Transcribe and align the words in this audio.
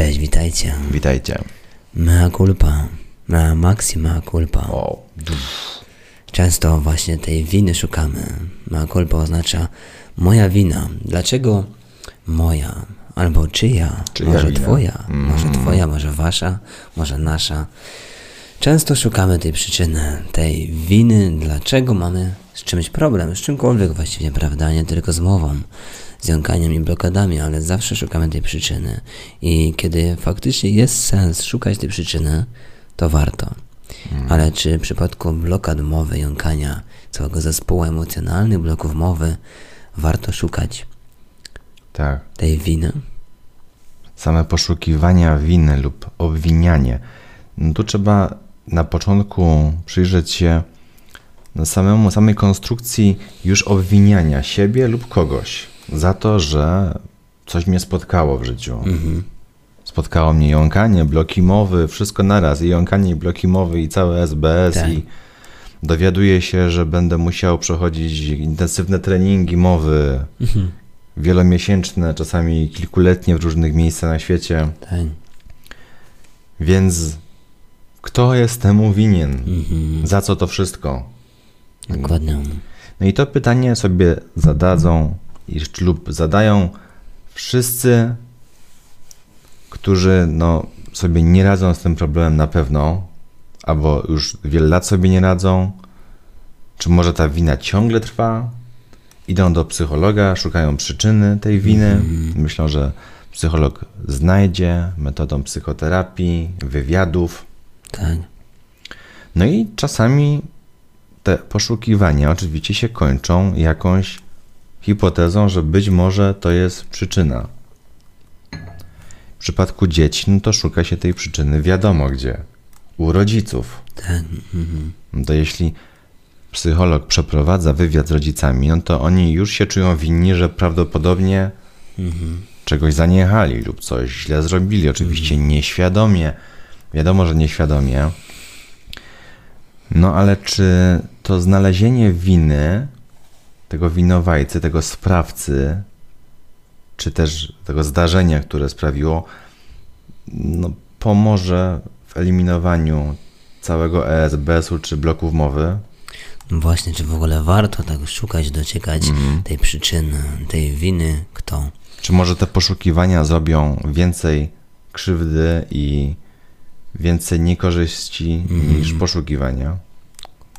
Cześć, 0.00 0.18
witajcie. 0.18 0.74
Witajcie. 0.90 1.38
Mea 1.94 2.30
culpa. 2.30 2.88
Mea 3.28 3.54
maxima 3.54 4.20
culpa. 4.30 4.60
O, 4.60 5.02
Często 6.32 6.80
właśnie 6.80 7.18
tej 7.18 7.44
winy 7.44 7.74
szukamy. 7.74 8.26
Mea 8.70 8.86
culpa 8.86 9.16
oznacza 9.16 9.68
moja 10.16 10.48
wina. 10.48 10.88
Dlaczego 11.04 11.64
moja? 12.26 12.86
Albo 13.14 13.46
czyja? 13.46 14.04
Czyja 14.14 14.30
może 14.30 14.46
wina? 14.46 14.60
twoja? 14.60 15.04
Może 15.08 15.50
twoja, 15.50 15.86
może 15.86 16.12
wasza? 16.12 16.58
Może 16.96 17.18
nasza? 17.18 17.66
Często 18.60 18.96
szukamy 18.96 19.38
tej 19.38 19.52
przyczyny, 19.52 20.22
tej 20.32 20.66
winy, 20.66 21.32
dlaczego 21.38 21.94
mamy 21.94 22.34
z 22.54 22.64
czymś 22.64 22.90
problem, 22.90 23.36
z 23.36 23.38
czymkolwiek 23.38 23.92
właściwie, 23.92 24.30
prawda? 24.30 24.72
Nie 24.72 24.84
tylko 24.84 25.12
z 25.12 25.20
mową, 25.20 25.60
z 26.20 26.28
jąkaniem 26.28 26.72
i 26.72 26.80
blokadami, 26.80 27.40
ale 27.40 27.62
zawsze 27.62 27.96
szukamy 27.96 28.28
tej 28.28 28.42
przyczyny. 28.42 29.00
I 29.42 29.74
kiedy 29.76 30.16
faktycznie 30.16 30.70
jest 30.70 31.04
sens 31.04 31.42
szukać 31.42 31.78
tej 31.78 31.88
przyczyny, 31.88 32.44
to 32.96 33.08
warto. 33.08 33.54
Ale 34.28 34.52
czy 34.52 34.78
w 34.78 34.82
przypadku 34.82 35.32
blokad 35.32 35.80
mowy, 35.80 36.18
jąkania, 36.18 36.82
całego 37.10 37.40
zespołu 37.40 37.84
emocjonalnych 37.84 38.58
bloków 38.58 38.94
mowy, 38.94 39.36
warto 39.96 40.32
szukać 40.32 40.86
tak. 41.92 42.20
tej 42.36 42.58
winy? 42.58 42.92
Same 44.16 44.44
poszukiwania 44.44 45.38
winy 45.38 45.76
lub 45.76 46.10
obwinianie. 46.18 46.98
No 47.58 47.74
tu 47.74 47.84
trzeba 47.84 48.49
na 48.72 48.84
początku 48.84 49.72
przyjrzeć 49.86 50.30
się 50.30 50.62
samemu, 51.64 52.10
samej 52.10 52.34
konstrukcji 52.34 53.18
już 53.44 53.62
obwiniania 53.62 54.42
siebie 54.42 54.88
lub 54.88 55.08
kogoś 55.08 55.66
za 55.92 56.14
to, 56.14 56.40
że 56.40 56.94
coś 57.46 57.66
mnie 57.66 57.80
spotkało 57.80 58.38
w 58.38 58.44
życiu. 58.44 58.78
Spotkało 59.84 60.32
mnie 60.32 60.50
jąkanie, 60.50 61.04
bloki 61.04 61.42
mowy, 61.42 61.88
wszystko 61.88 62.22
naraz. 62.22 62.62
I 62.62 62.68
jąkanie, 62.68 63.10
i 63.10 63.14
bloki 63.14 63.48
mowy, 63.48 63.80
i 63.80 63.88
całe 63.88 64.22
SBS. 64.22 64.74
Tak. 64.74 64.92
I 64.92 65.02
dowiaduję 65.82 66.42
się, 66.42 66.70
że 66.70 66.86
będę 66.86 67.18
musiał 67.18 67.58
przechodzić 67.58 68.20
intensywne 68.20 68.98
treningi 68.98 69.56
mowy. 69.56 70.24
Wielomiesięczne, 71.16 72.14
czasami 72.14 72.68
kilkuletnie 72.68 73.36
w 73.36 73.44
różnych 73.44 73.74
miejscach 73.74 74.10
na 74.10 74.18
świecie. 74.18 74.68
Tak. 74.80 75.00
Więc 76.60 77.16
kto 78.02 78.34
jest 78.34 78.62
temu 78.62 78.92
winien? 78.92 79.30
Mhm. 79.30 80.06
Za 80.06 80.20
co 80.20 80.36
to 80.36 80.46
wszystko? 80.46 81.08
Dokładnie. 81.88 82.38
No 83.00 83.06
i 83.06 83.12
to 83.12 83.26
pytanie 83.26 83.76
sobie 83.76 84.16
zadadzą 84.36 85.14
lub 85.80 86.12
zadają 86.12 86.68
wszyscy, 87.34 88.14
którzy 89.70 90.26
no, 90.30 90.66
sobie 90.92 91.22
nie 91.22 91.44
radzą 91.44 91.74
z 91.74 91.78
tym 91.78 91.96
problemem 91.96 92.36
na 92.36 92.46
pewno, 92.46 93.06
albo 93.62 94.06
już 94.08 94.36
wiele 94.44 94.68
lat 94.68 94.86
sobie 94.86 95.10
nie 95.10 95.20
radzą, 95.20 95.72
czy 96.78 96.90
może 96.90 97.12
ta 97.12 97.28
wina 97.28 97.56
ciągle 97.56 98.00
trwa? 98.00 98.50
Idą 99.28 99.52
do 99.52 99.64
psychologa, 99.64 100.36
szukają 100.36 100.76
przyczyny 100.76 101.38
tej 101.38 101.60
winy. 101.60 102.02
Myślą, 102.36 102.68
że 102.68 102.92
psycholog 103.32 103.84
znajdzie 104.08 104.92
metodą 104.98 105.42
psychoterapii, 105.42 106.50
wywiadów. 106.62 107.46
Tak. 107.90 108.18
No 109.36 109.44
i 109.44 109.66
czasami 109.76 110.42
te 111.22 111.38
poszukiwania 111.38 112.30
oczywiście 112.30 112.74
się 112.74 112.88
kończą 112.88 113.54
jakąś 113.54 114.18
hipotezą, 114.80 115.48
że 115.48 115.62
być 115.62 115.88
może 115.88 116.34
to 116.34 116.50
jest 116.50 116.84
przyczyna. 116.84 117.48
W 119.38 119.42
przypadku 119.42 119.86
dzieci, 119.86 120.30
no 120.30 120.40
to 120.40 120.52
szuka 120.52 120.84
się 120.84 120.96
tej 120.96 121.14
przyczyny 121.14 121.62
wiadomo 121.62 122.08
gdzie. 122.08 122.36
U 122.96 123.12
rodziców. 123.12 123.82
Tak. 123.94 124.22
Mhm. 124.54 124.92
No 125.12 125.24
to 125.24 125.32
jeśli 125.32 125.74
psycholog 126.52 127.06
przeprowadza 127.06 127.72
wywiad 127.72 128.08
z 128.08 128.10
rodzicami, 128.10 128.68
no 128.68 128.82
to 128.82 129.00
oni 129.00 129.32
już 129.32 129.50
się 129.50 129.66
czują 129.66 129.96
winni, 129.96 130.34
że 130.34 130.48
prawdopodobnie 130.48 131.50
czegoś 132.64 132.94
zaniechali 132.94 133.60
lub 133.62 133.80
coś 133.80 134.10
źle 134.10 134.42
zrobili. 134.42 134.88
Oczywiście 134.88 135.36
nieświadomie. 135.36 136.32
Wiadomo, 136.94 137.26
że 137.26 137.34
nieświadomie. 137.34 138.10
No 139.90 140.14
ale 140.14 140.36
czy 140.36 141.00
to 141.22 141.40
znalezienie 141.40 142.12
winy, 142.12 142.88
tego 143.68 143.90
winowajcy, 143.90 144.60
tego 144.60 144.82
sprawcy, 144.82 145.82
czy 146.96 147.10
też 147.10 147.52
tego 147.64 147.84
zdarzenia, 147.84 148.40
które 148.40 148.68
sprawiło, 148.68 149.24
no, 150.28 150.70
pomoże 150.98 151.80
w 152.06 152.16
eliminowaniu 152.16 153.14
całego 153.60 154.08
ESBS-u 154.08 154.78
czy 154.78 154.96
bloków 154.96 155.32
mowy? 155.32 155.78
No 156.50 156.60
Właśnie, 156.60 156.94
czy 156.94 157.04
w 157.04 157.14
ogóle 157.14 157.42
warto 157.42 157.82
tak 157.82 158.08
szukać, 158.08 158.50
dociekać 158.50 159.02
tej 159.44 159.58
przyczyny, 159.58 160.22
tej 160.48 160.72
winy, 160.72 161.24
kto? 161.34 161.70
Czy 162.00 162.12
może 162.12 162.36
te 162.36 162.46
poszukiwania 162.46 163.24
zrobią 163.24 163.82
więcej 163.92 164.50
krzywdy 164.92 165.66
i 165.70 166.14
więcej 166.94 167.40
niekorzyści 167.40 168.44
niż 168.50 168.92
poszukiwania? 168.92 169.76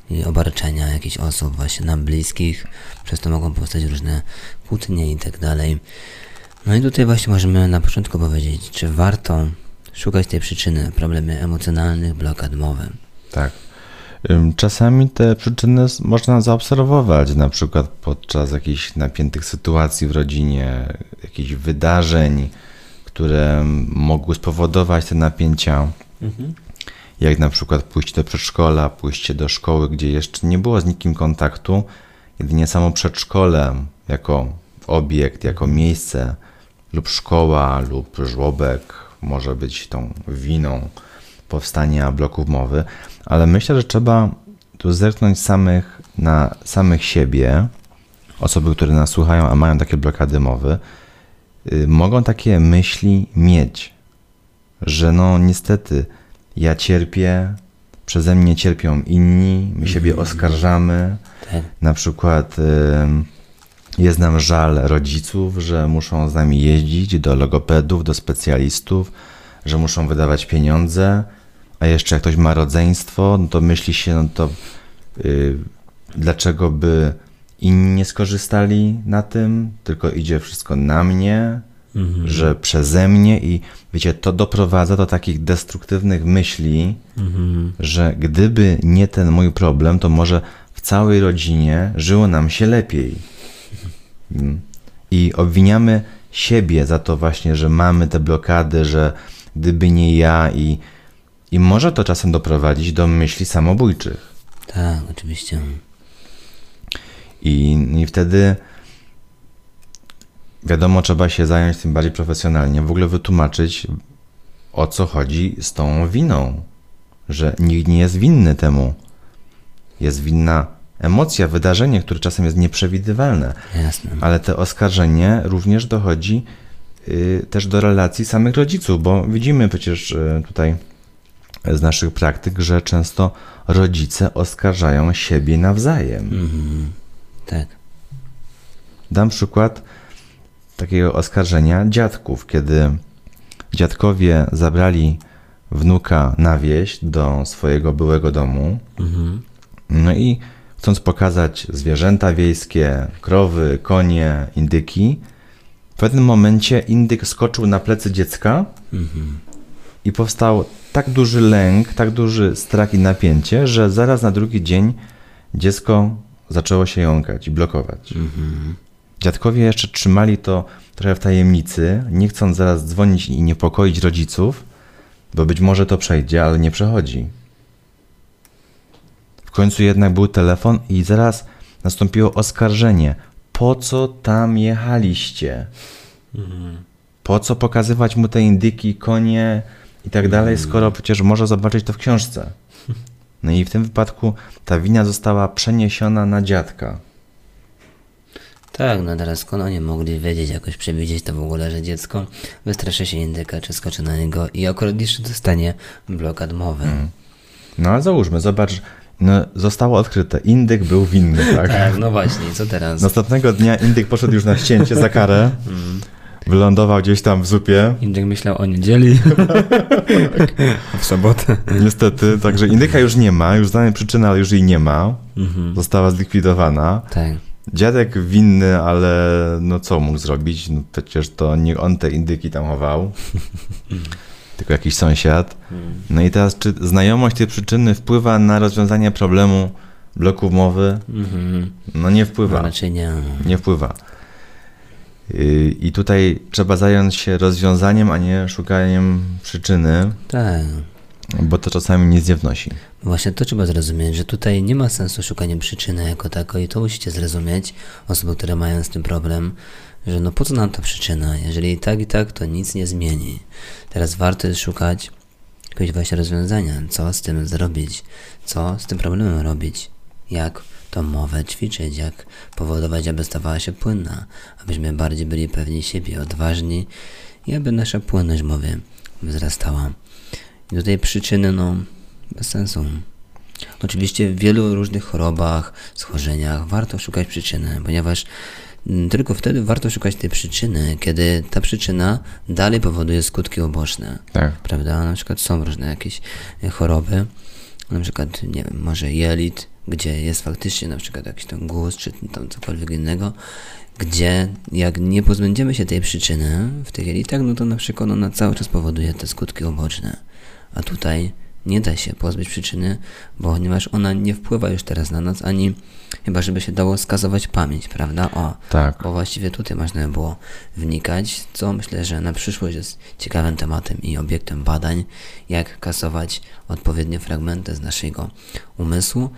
I 0.09 0.23
obarczenia 0.23 0.87
jakichś 0.87 1.17
osób 1.17 1.55
właśnie 1.55 1.85
nam 1.85 2.05
bliskich, 2.05 2.67
przez 3.03 3.19
to 3.19 3.29
mogą 3.29 3.53
powstać 3.53 3.83
różne 3.83 4.21
kłótnie 4.67 5.11
i 5.11 5.17
tak 5.17 5.39
dalej. 5.39 5.79
No 6.65 6.75
i 6.75 6.81
tutaj 6.81 7.05
właśnie 7.05 7.33
możemy 7.33 7.67
na 7.67 7.81
początku 7.81 8.19
powiedzieć, 8.19 8.69
czy 8.69 8.87
warto 8.87 9.47
szukać 9.93 10.27
tej 10.27 10.39
przyczyny, 10.39 10.91
problemy 10.95 11.41
emocjonalnych, 11.41 12.13
blokad 12.13 12.55
mowy. 12.55 12.89
Tak. 13.31 13.51
Czasami 14.55 15.09
te 15.09 15.35
przyczyny 15.35 15.85
można 15.99 16.41
zaobserwować, 16.41 17.35
na 17.35 17.49
przykład 17.49 17.87
podczas 17.87 18.51
jakichś 18.51 18.95
napiętych 18.95 19.45
sytuacji 19.45 20.07
w 20.07 20.11
rodzinie, 20.11 20.93
jakichś 21.23 21.53
wydarzeń, 21.53 22.49
które 23.05 23.63
mogły 23.87 24.35
spowodować 24.35 25.05
te 25.05 25.15
napięcia. 25.15 25.87
Jak 27.21 27.39
na 27.39 27.49
przykład 27.49 27.83
pójście 27.83 28.15
do 28.15 28.23
przedszkola, 28.23 28.89
pójście 28.89 29.33
do 29.33 29.49
szkoły, 29.49 29.89
gdzie 29.89 30.11
jeszcze 30.11 30.47
nie 30.47 30.57
było 30.57 30.81
z 30.81 30.85
nikim 30.85 31.13
kontaktu, 31.13 31.83
jedynie 32.39 32.67
samo 32.67 32.91
przedszkole 32.91 33.75
jako 34.07 34.53
obiekt, 34.87 35.43
jako 35.43 35.67
miejsce, 35.67 36.35
lub 36.93 37.09
szkoła, 37.09 37.79
lub 37.89 38.17
żłobek 38.23 38.93
może 39.21 39.55
być 39.55 39.87
tą 39.87 40.13
winą 40.27 40.89
powstania 41.49 42.11
bloków 42.11 42.49
mowy, 42.49 42.83
ale 43.25 43.47
myślę, 43.47 43.75
że 43.75 43.83
trzeba 43.83 44.29
tu 44.77 44.93
zerknąć 44.93 45.39
samych 45.39 46.01
na 46.17 46.55
samych 46.63 47.03
siebie, 47.03 47.67
osoby, 48.39 48.75
które 48.75 48.93
nas 48.93 49.09
słuchają, 49.09 49.49
a 49.49 49.55
mają 49.55 49.77
takie 49.77 49.97
blokady 49.97 50.39
mowy, 50.39 50.79
y, 51.71 51.87
mogą 51.87 52.23
takie 52.23 52.59
myśli 52.59 53.27
mieć, 53.35 53.93
że 54.81 55.11
no 55.11 55.37
niestety 55.37 56.05
ja 56.57 56.75
cierpię, 56.75 57.53
przeze 58.05 58.35
mnie 58.35 58.55
cierpią 58.55 59.01
inni, 59.01 59.73
my 59.75 59.87
siebie 59.87 60.15
oskarżamy, 60.15 61.17
Tak? 61.51 61.63
na 61.81 61.93
przykład 61.93 62.55
jest 63.97 64.19
nam 64.19 64.39
żal 64.39 64.75
rodziców, 64.83 65.57
że 65.57 65.87
muszą 65.87 66.29
z 66.29 66.33
nami 66.33 66.61
jeździć 66.61 67.19
do 67.19 67.35
logopedów, 67.35 68.03
do 68.03 68.13
specjalistów, 68.13 69.11
że 69.65 69.77
muszą 69.77 70.07
wydawać 70.07 70.45
pieniądze, 70.45 71.23
a 71.79 71.87
jeszcze 71.87 72.15
jak 72.15 72.21
ktoś 72.21 72.35
ma 72.35 72.53
rodzeństwo, 72.53 73.37
no 73.41 73.47
to 73.47 73.61
myśli 73.61 73.93
się, 73.93 74.15
no 74.15 74.29
to 74.33 74.49
y, 75.25 75.57
dlaczego 76.15 76.71
by 76.71 77.13
inni 77.61 77.95
nie 77.95 78.05
skorzystali 78.05 78.99
na 79.05 79.21
tym, 79.21 79.71
tylko 79.83 80.09
idzie 80.09 80.39
wszystko 80.39 80.75
na 80.75 81.03
mnie, 81.03 81.61
że 82.25 82.55
przeze 82.55 83.07
mnie 83.07 83.39
i 83.39 83.61
wiecie, 83.93 84.13
to 84.13 84.33
doprowadza 84.33 84.97
do 84.97 85.05
takich 85.05 85.43
destruktywnych 85.43 86.25
myśli, 86.25 86.95
że 87.79 88.15
gdyby 88.19 88.77
nie 88.83 89.07
ten 89.07 89.31
mój 89.31 89.51
problem, 89.51 89.99
to 89.99 90.09
może 90.09 90.41
w 90.73 90.81
całej 90.81 91.19
rodzinie 91.19 91.91
żyło 91.95 92.27
nam 92.27 92.49
się 92.49 92.65
lepiej. 92.65 93.15
Mm. 94.31 94.61
I 95.11 95.33
obwiniamy 95.33 96.01
siebie 96.31 96.85
za 96.85 96.99
to 96.99 97.17
właśnie, 97.17 97.55
że 97.55 97.69
mamy 97.69 98.07
te 98.07 98.19
blokady, 98.19 98.85
że 98.85 99.13
gdyby 99.55 99.91
nie 99.91 100.17
ja 100.17 100.51
i, 100.51 100.77
i 101.51 101.59
może 101.59 101.91
to 101.91 102.03
czasem 102.03 102.31
doprowadzić 102.31 102.93
do 102.93 103.07
myśli 103.07 103.45
samobójczych. 103.45 104.35
Tak, 104.67 104.99
oczywiście. 105.11 105.59
I, 107.41 107.87
I 107.97 108.05
wtedy 108.05 108.55
wiadomo, 110.63 111.01
trzeba 111.01 111.29
się 111.29 111.45
zająć 111.45 111.77
tym 111.77 111.93
bardziej 111.93 112.11
profesjonalnie, 112.11 112.81
w 112.81 112.91
ogóle 112.91 113.07
wytłumaczyć, 113.07 113.87
o 114.73 114.87
co 114.87 115.05
chodzi 115.05 115.55
z 115.61 115.73
tą 115.73 116.09
winą, 116.09 116.61
że 117.29 117.55
nikt 117.59 117.87
nie 117.87 117.99
jest 117.99 118.17
winny 118.17 118.55
temu. 118.55 118.93
Jest 119.99 120.23
winna 120.23 120.67
emocja, 120.99 121.47
wydarzenie, 121.47 122.01
które 122.01 122.19
czasem 122.19 122.45
jest 122.45 122.57
nieprzewidywalne, 122.57 123.53
Jasne. 123.75 124.11
ale 124.21 124.39
te 124.39 124.55
oskarżenie 124.57 125.41
również 125.43 125.85
dochodzi 125.85 126.43
y, 127.07 127.45
też 127.49 127.67
do 127.67 127.81
relacji 127.81 128.25
samych 128.25 128.55
rodziców, 128.55 129.03
bo 129.03 129.23
widzimy 129.27 129.69
przecież 129.69 130.11
y, 130.11 130.43
tutaj 130.47 130.75
z 131.65 131.81
naszych 131.81 132.13
praktyk, 132.13 132.59
że 132.59 132.81
często 132.81 133.31
rodzice 133.67 134.33
oskarżają 134.33 135.13
siebie 135.13 135.57
nawzajem. 135.57 136.23
Mhm. 136.23 136.91
Tak. 137.45 137.67
Dam 139.11 139.29
przykład 139.29 139.81
takiego 140.77 141.13
oskarżenia 141.13 141.85
dziadków, 141.89 142.47
kiedy 142.47 142.91
dziadkowie 143.73 144.45
zabrali 144.51 145.19
wnuka 145.71 146.35
na 146.37 146.57
wieś 146.57 146.99
do 147.01 147.41
swojego 147.45 147.93
byłego 147.93 148.31
domu. 148.31 148.79
Mhm. 148.99 149.41
No 149.89 150.13
i 150.13 150.39
chcąc 150.77 150.99
pokazać 150.99 151.67
zwierzęta 151.73 152.33
wiejskie, 152.33 153.07
krowy, 153.21 153.79
konie, 153.81 154.47
indyki, 154.55 155.19
w 155.95 155.99
pewnym 155.99 156.23
momencie 156.23 156.79
indyk 156.79 157.27
skoczył 157.27 157.67
na 157.67 157.79
plecy 157.79 158.11
dziecka 158.11 158.65
Mhm. 158.93 159.39
i 160.05 160.11
powstał 160.11 160.65
tak 160.93 161.09
duży 161.09 161.41
lęk, 161.41 161.93
tak 161.93 162.11
duży 162.11 162.55
strach 162.55 162.93
i 162.93 162.99
napięcie, 162.99 163.67
że 163.67 163.89
zaraz 163.91 164.21
na 164.21 164.31
drugi 164.31 164.63
dzień 164.63 164.93
dziecko 165.55 166.15
zaczęło 166.49 166.85
się 166.85 167.01
jąkać 167.01 167.47
i 167.47 167.51
blokować. 167.51 168.13
Mhm. 168.15 168.75
Dziadkowie 169.21 169.63
jeszcze 169.63 169.87
trzymali 169.87 170.37
to 170.37 170.65
trochę 170.95 171.15
w 171.15 171.19
tajemnicy, 171.19 172.03
nie 172.11 172.27
chcąc 172.27 172.57
zaraz 172.57 172.85
dzwonić 172.85 173.27
i 173.27 173.41
niepokoić 173.41 173.99
rodziców, 173.99 174.63
bo 175.33 175.45
być 175.45 175.59
może 175.59 175.85
to 175.85 175.97
przejdzie, 175.97 176.43
ale 176.43 176.59
nie 176.59 176.71
przechodzi. 176.71 177.27
W 179.45 179.51
końcu 179.51 179.83
jednak 179.83 180.13
był 180.13 180.27
telefon 180.27 180.79
i 180.89 181.03
zaraz 181.03 181.45
nastąpiło 181.83 182.33
oskarżenie. 182.33 183.15
Po 183.53 183.75
co 183.75 184.07
tam 184.07 184.57
jechaliście? 184.57 185.65
Po 187.23 187.39
co 187.39 187.55
pokazywać 187.55 188.15
mu 188.15 188.27
te 188.27 188.41
indyki, 188.41 188.95
konie 188.95 189.61
i 190.05 190.09
tak 190.09 190.29
dalej, 190.29 190.57
skoro 190.57 190.91
przecież 190.91 191.21
może 191.21 191.47
zobaczyć 191.47 191.85
to 191.85 191.93
w 191.93 191.97
książce? 191.97 192.49
No 193.43 193.51
i 193.51 193.65
w 193.65 193.69
tym 193.69 193.83
wypadku 193.83 194.33
ta 194.65 194.79
wina 194.79 195.05
została 195.05 195.47
przeniesiona 195.47 196.25
na 196.25 196.41
dziadka. 196.41 196.99
Tak, 198.71 198.99
no 199.01 199.15
teraz 199.15 199.39
skąd 199.39 199.63
oni 199.63 199.79
mogli 199.81 200.19
wiedzieć, 200.19 200.49
jakoś 200.49 200.77
przewidzieć 200.77 201.23
to 201.23 201.33
w 201.33 201.43
ogóle, 201.43 201.71
że 201.71 201.81
dziecko 201.81 202.25
wystraszy 202.65 203.05
się 203.05 203.17
indyka, 203.17 203.61
czy 203.61 203.73
skoczy 203.73 204.03
na 204.03 204.17
niego 204.17 204.47
i 204.53 204.67
akurat 204.67 205.01
jeszcze 205.01 205.23
dostanie 205.23 205.73
blokad 206.09 206.53
mowy. 206.53 206.85
No 207.77 207.89
ale 207.89 208.01
załóżmy, 208.01 208.41
zobacz, 208.41 208.81
no, 209.19 209.45
zostało 209.55 209.97
odkryte, 209.97 210.39
indyk 210.39 210.83
był 210.83 211.05
winny, 211.05 211.45
tak? 211.55 211.67
Tak, 211.77 211.97
no 211.97 212.11
właśnie, 212.11 212.45
co 212.53 212.65
teraz? 212.65 213.01
Następnego 213.01 213.53
dnia 213.53 213.75
indyk 213.75 214.07
poszedł 214.07 214.33
już 214.33 214.45
na 214.45 214.57
ścięcie 214.57 214.95
za 214.95 215.09
karę, 215.09 215.51
wylądował 216.47 216.99
gdzieś 217.01 217.21
tam 217.21 217.41
w 217.41 217.47
zupie, 217.47 217.95
Indyk 218.01 218.25
myślał 218.25 218.61
o 218.61 218.65
niedzieli, 218.65 219.19
w 221.01 221.05
sobotę. 221.05 221.57
niestety, 221.81 222.39
także 222.39 222.67
indyka 222.67 222.99
już 222.99 223.15
nie 223.15 223.31
ma, 223.31 223.55
już 223.55 223.67
znamy 223.67 223.91
przyczynę, 223.91 224.29
ale 224.29 224.39
już 224.39 224.51
jej 224.51 224.63
nie 224.63 224.79
ma, 224.79 225.15
Mhm. 225.37 225.75
została 225.75 226.11
zlikwidowana. 226.11 227.01
Tak. 227.11 227.31
Dziadek 227.73 228.21
winny, 228.25 228.81
ale 228.81 229.29
no 229.61 229.79
co 229.79 229.99
mógł 229.99 230.17
zrobić? 230.17 230.69
No 230.69 230.81
przecież 230.91 231.29
to 231.29 231.55
nie 231.55 231.77
on 231.77 231.97
te 231.97 232.09
indyki 232.11 232.49
tam 232.49 232.65
chował, 232.65 233.11
tylko 234.57 234.73
jakiś 234.73 234.95
sąsiad. 234.95 235.57
No 236.09 236.21
i 236.21 236.31
teraz, 236.31 236.57
czy 236.57 236.73
znajomość 236.81 237.35
tej 237.37 237.47
przyczyny 237.47 237.95
wpływa 237.95 238.39
na 238.39 238.59
rozwiązanie 238.59 239.11
problemu 239.11 239.69
bloków 240.15 240.53
mowy? 240.53 240.99
Mhm. 241.09 241.71
No 241.95 242.09
nie 242.09 242.21
No, 242.21 242.29
wpływa. 242.29 242.61
raczej 242.61 242.91
nie. 242.91 243.11
Nie 243.45 243.57
wpływa. 243.57 243.93
Yy, 245.33 245.69
I 245.79 245.91
tutaj 245.91 246.39
trzeba 246.51 246.77
zająć 246.77 247.15
się 247.15 247.37
rozwiązaniem, 247.37 248.11
a 248.11 248.17
nie 248.17 248.49
szukaniem 248.49 249.23
przyczyny, 249.43 250.11
Tak. 250.27 250.61
Bo 251.39 251.57
to 251.57 251.69
czasami 251.69 252.15
nic 252.15 252.27
nie 252.27 252.35
wnosi. 252.35 252.69
Właśnie 253.03 253.31
to 253.31 253.45
trzeba 253.45 253.65
zrozumieć, 253.65 254.15
że 254.15 254.25
tutaj 254.25 254.63
nie 254.63 254.75
ma 254.75 254.89
sensu 254.89 255.23
szukanie 255.23 255.57
przyczyny 255.57 256.09
jako 256.09 256.29
tako 256.29 256.57
i 256.57 256.67
to 256.67 256.79
musicie 256.79 257.11
zrozumieć, 257.11 257.73
osoby, 258.07 258.35
które 258.35 258.55
mają 258.55 258.83
z 258.83 258.89
tym 258.89 259.03
problem, 259.03 259.55
że 260.07 260.19
no 260.19 260.31
po 260.31 260.45
co 260.45 260.53
nam 260.53 260.69
ta 260.69 260.81
przyczyna, 260.81 261.37
jeżeli 261.37 261.71
i 261.71 261.77
tak 261.77 261.99
i 261.99 262.05
tak, 262.05 262.31
to 262.31 262.45
nic 262.45 262.75
nie 262.75 262.87
zmieni. 262.87 263.39
Teraz 263.89 264.15
warto 264.15 264.47
jest 264.47 264.59
szukać 264.59 265.11
jakiegoś 265.69 265.91
właśnie 265.91 266.17
rozwiązania, 266.17 266.81
co 266.89 267.13
z 267.13 267.21
tym 267.21 267.47
zrobić, 267.47 268.03
co 268.45 268.75
z 268.79 268.85
tym 268.85 268.97
problemem 268.97 269.39
robić, 269.39 269.91
jak 270.31 270.63
tą 270.91 271.03
mowę 271.03 271.45
ćwiczyć, 271.45 271.97
jak 271.97 272.25
powodować, 272.55 273.07
aby 273.07 273.23
stawała 273.23 273.59
się 273.59 273.71
płynna, 273.71 274.25
abyśmy 274.63 274.93
bardziej 274.93 275.25
byli 275.25 275.49
pewni 275.49 275.83
siebie, 275.83 276.21
odważni 276.21 276.87
i 277.47 277.55
aby 277.55 277.71
nasza 277.71 277.99
płynność 277.99 278.41
mowy 278.41 278.79
wzrastała. 279.23 279.91
I 280.71 280.75
tutaj 280.75 280.99
przyczyny, 280.99 281.51
no, 281.51 281.75
bez 282.35 282.47
sensu. 282.47 282.85
Oczywiście 283.83 284.29
w 284.29 284.39
wielu 284.39 284.75
różnych 284.75 285.03
chorobach, 285.03 285.73
schorzeniach 285.95 286.67
warto 286.67 286.99
szukać 286.99 287.27
przyczyny, 287.27 287.81
ponieważ 287.85 288.25
mm, 288.87 289.09
tylko 289.09 289.33
wtedy 289.33 289.63
warto 289.63 289.89
szukać 289.89 290.15
tej 290.15 290.29
przyczyny, 290.29 290.97
kiedy 290.99 291.43
ta 291.49 291.61
przyczyna 291.61 292.19
dalej 292.49 292.81
powoduje 292.81 293.23
skutki 293.23 293.61
uboczne. 293.61 294.19
Tak. 294.31 294.51
Prawda? 294.51 295.03
Na 295.03 295.13
przykład 295.13 295.39
są 295.39 295.65
różne 295.65 295.87
jakieś 295.87 296.21
e, 296.63 296.69
choroby, 296.69 297.25
na 297.91 297.99
przykład, 297.99 298.43
nie 298.43 298.63
wiem, 298.63 298.79
może 298.81 299.11
jelit, 299.11 299.67
gdzie 299.87 300.21
jest 300.21 300.41
faktycznie 300.41 300.87
na 300.87 300.97
przykład 300.97 301.25
jakiś 301.25 301.45
tam 301.45 301.67
guz, 301.67 301.97
czy 301.97 302.11
tam 302.31 302.49
cokolwiek 302.49 302.89
innego, 302.89 303.33
gdzie 303.97 304.47
jak 304.71 304.99
nie 304.99 305.23
pozbędziemy 305.23 305.75
się 305.75 305.85
tej 305.85 306.01
przyczyny 306.01 306.69
w 306.85 306.91
tych 306.91 307.07
jelitach, 307.07 307.41
no 307.41 307.55
to 307.55 307.65
na 307.65 307.75
przykład 307.75 308.09
ona 308.09 308.29
cały 308.29 308.55
czas 308.55 308.67
powoduje 308.67 309.13
te 309.13 309.27
skutki 309.27 309.63
uboczne. 309.63 310.17
A 310.75 310.83
tutaj 310.83 311.33
nie 311.65 311.81
da 311.81 311.95
się 311.95 312.13
pozbyć 312.13 312.49
przyczyny, 312.49 312.97
bo 313.39 313.49
ponieważ 313.49 313.89
ona 313.91 314.13
nie 314.13 314.33
wpływa 314.33 314.69
już 314.69 314.83
teraz 314.83 315.11
na 315.11 315.21
nas, 315.21 315.45
ani 315.45 315.75
chyba 316.25 316.41
żeby 316.41 316.61
się 316.61 316.71
dało 316.71 316.97
skazować 316.97 317.47
pamięć, 317.47 317.87
prawda? 317.87 318.31
O, 318.31 318.57
Tak. 318.69 319.03
bo 319.03 319.11
właściwie 319.11 319.51
tutaj 319.51 319.77
można 319.77 320.07
by 320.07 320.13
było 320.13 320.35
wnikać, 320.77 321.47
co 321.53 321.73
myślę, 321.73 322.05
że 322.05 322.21
na 322.21 322.33
przyszłość 322.33 322.75
jest 322.75 322.99
ciekawym 323.17 323.55
tematem 323.55 324.01
i 324.01 324.17
obiektem 324.17 324.63
badań, 324.63 325.05
jak 325.49 325.79
kasować 325.79 326.41
odpowiednie 326.67 327.19
fragmenty 327.19 327.75
z 327.75 327.81
naszego 327.81 328.29
umysłu. 328.77 329.29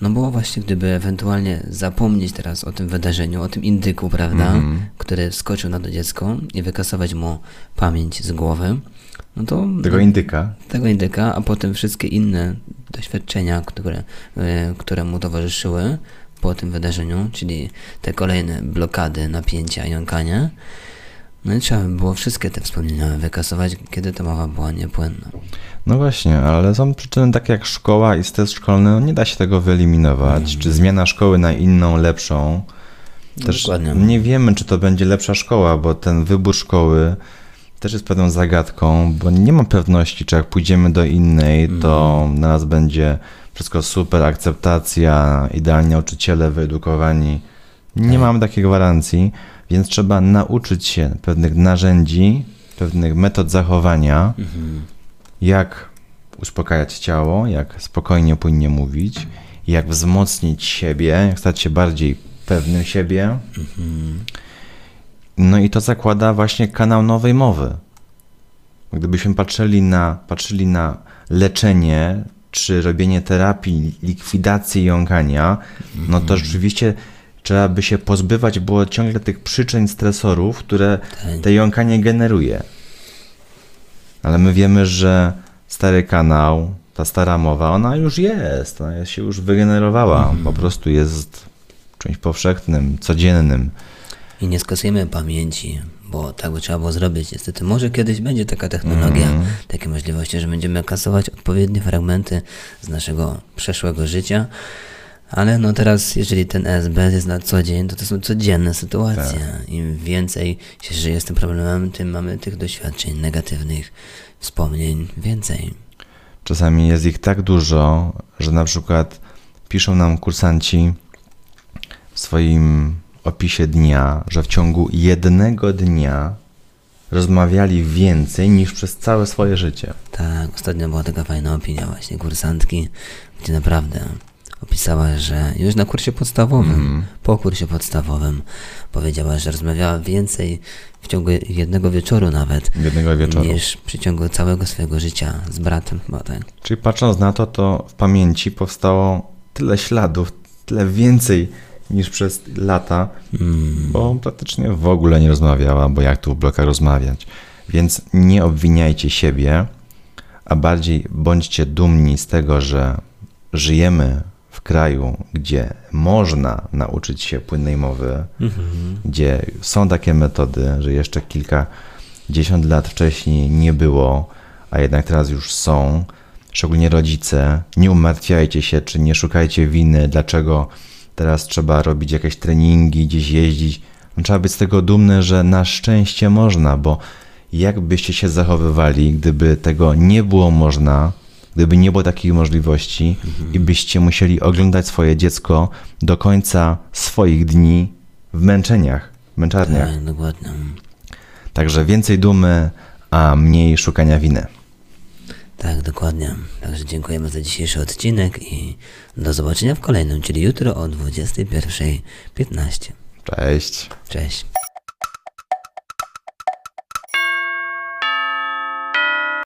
No 0.00 0.10
bo 0.10 0.30
właśnie 0.30 0.62
gdyby 0.62 0.86
ewentualnie 0.86 1.66
zapomnieć 1.70 2.32
teraz 2.32 2.64
o 2.64 2.72
tym 2.72 2.88
wydarzeniu, 2.88 3.42
o 3.42 3.48
tym 3.48 3.64
indyku, 3.64 4.08
prawda, 4.10 4.54
który 4.98 5.32
skoczył 5.32 5.70
na 5.70 5.80
to 5.80 5.90
dziecko 5.90 6.36
i 6.54 6.62
wykasować 6.62 7.14
mu 7.14 7.38
pamięć 7.76 8.24
z 8.24 8.32
głowy, 8.32 8.80
no 9.36 9.44
to 9.44 9.66
Tego 9.82 9.98
indyka. 9.98 10.54
tego 10.68 10.86
indyka, 10.86 11.34
a 11.34 11.40
potem 11.40 11.74
wszystkie 11.74 12.08
inne 12.08 12.54
doświadczenia, 12.90 13.60
które, 13.66 14.02
e, 14.36 14.74
które 14.78 15.04
mu 15.04 15.18
towarzyszyły 15.18 15.98
po 16.40 16.54
tym 16.54 16.70
wydarzeniu, 16.70 17.28
czyli 17.32 17.70
te 18.02 18.12
kolejne 18.12 18.62
blokady, 18.62 19.28
napięcia, 19.28 19.86
jąkania. 19.86 20.50
No 21.44 21.54
i 21.54 21.60
trzeba 21.60 21.80
by 21.80 21.96
było 21.96 22.14
wszystkie 22.14 22.50
te 22.50 22.60
wspomnienia 22.60 23.08
wykasować, 23.18 23.76
kiedy 23.90 24.12
ta 24.12 24.24
mowa 24.24 24.48
była 24.48 24.72
niepłynna. 24.72 25.28
No 25.86 25.96
właśnie, 25.96 26.38
ale 26.38 26.74
są 26.74 26.94
przyczyny 26.94 27.32
takie 27.32 27.52
jak 27.52 27.64
szkoła 27.64 28.16
i 28.16 28.24
stres 28.24 28.50
szkolny, 28.52 28.90
no 28.90 29.00
nie 29.00 29.14
da 29.14 29.24
się 29.24 29.36
tego 29.36 29.60
wyeliminować. 29.60 30.56
Czy 30.58 30.72
zmiana 30.72 31.06
szkoły 31.06 31.38
na 31.38 31.52
inną, 31.52 31.96
lepszą. 31.96 32.62
Też 33.46 33.62
Dokładnie. 33.62 33.94
nie 33.94 34.20
wiemy, 34.20 34.54
czy 34.54 34.64
to 34.64 34.78
będzie 34.78 35.04
lepsza 35.04 35.34
szkoła, 35.34 35.76
bo 35.78 35.94
ten 35.94 36.24
wybór 36.24 36.54
szkoły 36.54 37.16
też 37.80 37.92
jest 37.92 38.04
pewną 38.04 38.30
zagadką, 38.30 39.14
bo 39.14 39.30
nie 39.30 39.52
mam 39.52 39.66
pewności, 39.66 40.24
czy 40.24 40.36
jak 40.36 40.46
pójdziemy 40.46 40.92
do 40.92 41.04
innej, 41.04 41.68
to 41.80 42.28
na 42.34 42.48
nas 42.48 42.64
będzie 42.64 43.18
wszystko 43.54 43.82
super, 43.82 44.22
akceptacja, 44.22 45.48
idealnie 45.54 45.90
nauczyciele 45.90 46.50
wyedukowani. 46.50 47.40
Nie 47.96 48.18
mamy 48.18 48.40
takiej 48.40 48.64
gwarancji, 48.64 49.32
więc 49.70 49.88
trzeba 49.88 50.20
nauczyć 50.20 50.86
się 50.86 51.16
pewnych 51.22 51.56
narzędzi, 51.56 52.44
pewnych 52.78 53.14
metod 53.14 53.50
zachowania, 53.50 54.34
jak 55.40 55.88
uspokajać 56.42 56.98
ciało, 56.98 57.46
jak 57.46 57.82
spokojnie, 57.82 58.36
płynnie 58.36 58.68
mówić, 58.68 59.26
jak 59.66 59.88
wzmocnić 59.88 60.64
siebie, 60.64 61.06
jak 61.06 61.38
stać 61.38 61.60
się 61.60 61.70
bardziej 61.70 62.16
pewnym 62.46 62.84
siebie. 62.84 63.38
No 65.38 65.58
i 65.58 65.70
to 65.70 65.80
zakłada 65.80 66.32
właśnie 66.34 66.68
kanał 66.68 67.02
nowej 67.02 67.34
mowy. 67.34 67.74
Gdybyśmy 68.92 69.34
patrzyli 69.34 69.82
na, 69.82 70.18
patrzyli 70.28 70.66
na 70.66 70.96
leczenie 71.30 72.24
czy 72.50 72.82
robienie 72.82 73.20
terapii, 73.20 73.94
likwidacji 74.02 74.84
jąkania, 74.84 75.58
no 76.08 76.20
to 76.20 76.36
rzeczywiście 76.36 76.94
trzeba 77.42 77.68
by 77.68 77.82
się 77.82 77.98
pozbywać 77.98 78.58
było 78.58 78.86
ciągle 78.86 79.20
tych 79.20 79.40
przyczyn 79.40 79.88
stresorów, 79.88 80.58
które 80.58 80.98
Tak. 81.22 81.40
te 81.42 81.52
jąkanie 81.52 82.00
generuje. 82.00 82.62
Ale 84.22 84.38
my 84.38 84.52
wiemy, 84.52 84.86
że 84.86 85.32
stary 85.68 86.02
kanał, 86.02 86.74
ta 86.94 87.04
stara 87.04 87.38
mowa, 87.38 87.70
ona 87.70 87.96
już 87.96 88.18
jest, 88.18 88.80
ona 88.80 89.06
się 89.06 89.22
już 89.22 89.40
wygenerowała, 89.40 90.34
po 90.44 90.52
prostu 90.52 90.90
jest 90.90 91.46
czymś 91.98 92.16
powszechnym, 92.16 92.98
codziennym. 92.98 93.70
I 94.40 94.46
nie 94.46 94.60
skasujemy 94.60 95.06
pamięci, 95.06 95.80
bo 96.04 96.32
tak 96.32 96.52
by 96.52 96.60
trzeba 96.60 96.78
było 96.78 96.92
zrobić. 96.92 97.32
Niestety, 97.32 97.64
może 97.64 97.90
kiedyś 97.90 98.20
będzie 98.20 98.44
taka 98.44 98.68
technologia, 98.68 99.28
takie 99.68 99.88
możliwości, 99.88 100.40
że 100.40 100.48
będziemy 100.48 100.84
kasować 100.84 101.30
odpowiednie 101.30 101.80
fragmenty 101.80 102.42
z 102.82 102.88
naszego 102.88 103.40
przeszłego 103.56 104.06
życia, 104.06 104.46
ale 105.30 105.58
no 105.58 105.72
teraz, 105.72 106.16
jeżeli 106.16 106.46
ten 106.46 106.66
SB 106.66 107.12
jest 107.12 107.26
na 107.26 107.38
co 107.38 107.62
dzień, 107.62 107.88
to 107.88 107.96
to 107.96 108.04
są 108.04 108.20
codzienne 108.20 108.74
sytuacje. 108.74 109.40
Im 109.68 109.96
więcej 109.96 110.58
się 110.82 110.94
żyje 110.94 111.20
z 111.20 111.24
tym 111.24 111.36
problemem, 111.36 111.90
tym 111.90 112.10
mamy 112.10 112.38
tych 112.38 112.56
doświadczeń 112.56 113.18
negatywnych, 113.18 113.92
wspomnień 114.40 115.08
więcej. 115.16 115.74
Czasami 116.44 116.88
jest 116.88 117.06
ich 117.06 117.18
tak 117.18 117.42
dużo, 117.42 118.12
że 118.38 118.52
na 118.52 118.64
przykład 118.64 119.20
piszą 119.68 119.94
nam 119.94 120.18
kursanci 120.18 120.92
w 122.12 122.20
swoim 122.20 122.94
opisie 123.28 123.66
dnia, 123.66 124.24
że 124.30 124.42
w 124.42 124.46
ciągu 124.46 124.88
jednego 124.92 125.72
dnia 125.72 126.34
rozmawiali 127.10 127.84
więcej 127.84 128.48
niż 128.50 128.72
przez 128.72 128.96
całe 128.96 129.26
swoje 129.26 129.56
życie. 129.56 129.94
Tak, 130.12 130.54
ostatnio 130.54 130.88
była 130.88 131.02
taka 131.04 131.24
fajna 131.24 131.54
opinia 131.54 131.86
właśnie 131.86 132.18
kursantki, 132.18 132.88
gdzie 133.42 133.52
naprawdę 133.52 134.00
opisała, 134.62 135.16
że 135.18 135.52
już 135.56 135.74
na 135.76 135.84
kursie 135.84 136.12
podstawowym, 136.12 137.04
po 137.22 137.38
kursie 137.38 137.66
podstawowym 137.66 138.42
powiedziała, 138.92 139.38
że 139.38 139.50
rozmawiała 139.50 139.98
więcej 139.98 140.60
w 141.00 141.08
ciągu 141.08 141.30
jednego 141.48 141.90
wieczoru 141.90 142.30
nawet, 142.30 142.70
Jednego 142.76 143.16
wieczoru. 143.16 143.44
niż 143.44 143.72
w 143.72 143.80
przeciągu 143.80 144.28
całego 144.28 144.66
swojego 144.66 145.00
życia 145.00 145.34
z 145.50 145.58
bratem 145.58 146.00
chyba 146.06 146.20
tak. 146.20 146.40
Czyli 146.62 146.82
patrząc 146.82 147.18
na 147.18 147.32
to, 147.32 147.46
to 147.46 147.86
w 147.88 147.94
pamięci 147.94 148.50
powstało 148.50 149.32
tyle 149.54 149.78
śladów, 149.78 150.32
tyle 150.66 150.86
więcej 150.86 151.48
niż 151.90 152.10
przez 152.10 152.42
lata, 152.56 153.08
bo 153.92 154.14
praktycznie 154.14 154.72
w 154.72 154.88
ogóle 154.88 155.20
nie 155.20 155.28
rozmawiała, 155.28 155.88
bo 155.88 156.02
jak 156.02 156.20
tu 156.20 156.34
w 156.34 156.38
blokach 156.38 156.66
rozmawiać. 156.66 157.26
Więc 157.68 158.02
nie 158.14 158.44
obwiniajcie 158.44 159.10
siebie, 159.10 159.66
a 160.44 160.56
bardziej 160.56 161.06
bądźcie 161.10 161.66
dumni 161.66 162.18
z 162.18 162.26
tego, 162.26 162.60
że 162.60 163.00
żyjemy 163.52 164.22
w 164.50 164.60
kraju, 164.60 165.16
gdzie 165.32 165.74
można 165.92 166.68
nauczyć 166.72 167.22
się 167.22 167.40
płynnej 167.40 167.76
mowy, 167.76 168.24
gdzie 169.04 169.46
są 169.60 169.88
takie 169.88 170.14
metody, 170.14 170.76
że 170.78 170.92
jeszcze 170.92 171.20
kilkadziesiąt 171.20 172.64
lat 172.64 172.88
wcześniej 172.88 173.50
nie 173.50 173.72
było, 173.72 174.28
a 174.70 174.80
jednak 174.80 175.06
teraz 175.06 175.30
już 175.30 175.54
są. 175.54 176.04
Szczególnie 176.52 176.88
rodzice, 176.88 177.62
nie 177.76 177.90
umartwiajcie 177.90 178.62
się, 178.62 178.80
czy 178.80 178.98
nie 178.98 179.14
szukajcie 179.14 179.66
winy, 179.66 180.08
dlaczego 180.08 180.68
teraz 181.18 181.46
trzeba 181.46 181.82
robić 181.82 182.12
jakieś 182.12 182.36
treningi, 182.36 183.06
gdzieś 183.06 183.30
jeździć. 183.30 183.80
No, 184.16 184.22
Trzeba 184.22 184.38
być 184.38 184.52
z 184.52 184.56
tego 184.56 184.82
dumny, 184.82 185.22
że 185.22 185.42
na 185.44 185.64
szczęście 185.64 186.30
można, 186.30 186.76
bo 186.76 186.98
jak 187.52 187.80
byście 187.80 188.12
się 188.12 188.28
zachowywali, 188.28 189.12
gdyby 189.12 189.56
tego 189.56 189.94
nie 189.94 190.22
było 190.22 190.50
można, 190.50 191.12
gdyby 191.56 191.76
nie 191.76 191.92
było 191.92 192.02
takich 192.02 192.32
możliwości 192.34 193.16
i 193.52 193.60
byście 193.60 194.00
musieli 194.00 194.40
oglądać 194.40 194.86
swoje 194.86 195.16
dziecko 195.16 195.68
do 196.02 196.16
końca 196.16 196.78
swoich 196.92 197.44
dni 197.44 197.92
w 198.34 198.42
męczeniach, 198.42 199.12
w 199.36 199.40
męczarniach. 199.40 199.94
Tak, 199.94 200.04
dokładnie. 200.04 200.48
Także 201.52 201.84
więcej 201.84 202.18
dumy, 202.18 202.70
a 203.10 203.36
mniej 203.36 203.78
szukania 203.78 204.18
winy. 204.18 204.46
Tak, 205.58 205.82
dokładnie. 205.82 206.34
Także 206.60 206.84
dziękujemy 206.84 207.28
za 207.28 207.40
dzisiejszy 207.40 207.80
odcinek 207.80 208.52
i 208.52 208.76
do 209.16 209.32
zobaczenia 209.32 209.74
w 209.74 209.80
kolejnym, 209.80 210.22
czyli 210.22 210.42
jutro 210.42 210.76
o 210.76 210.88
21.15. 210.88 212.92
Cześć. 213.24 213.90
Cześć. 214.08 214.46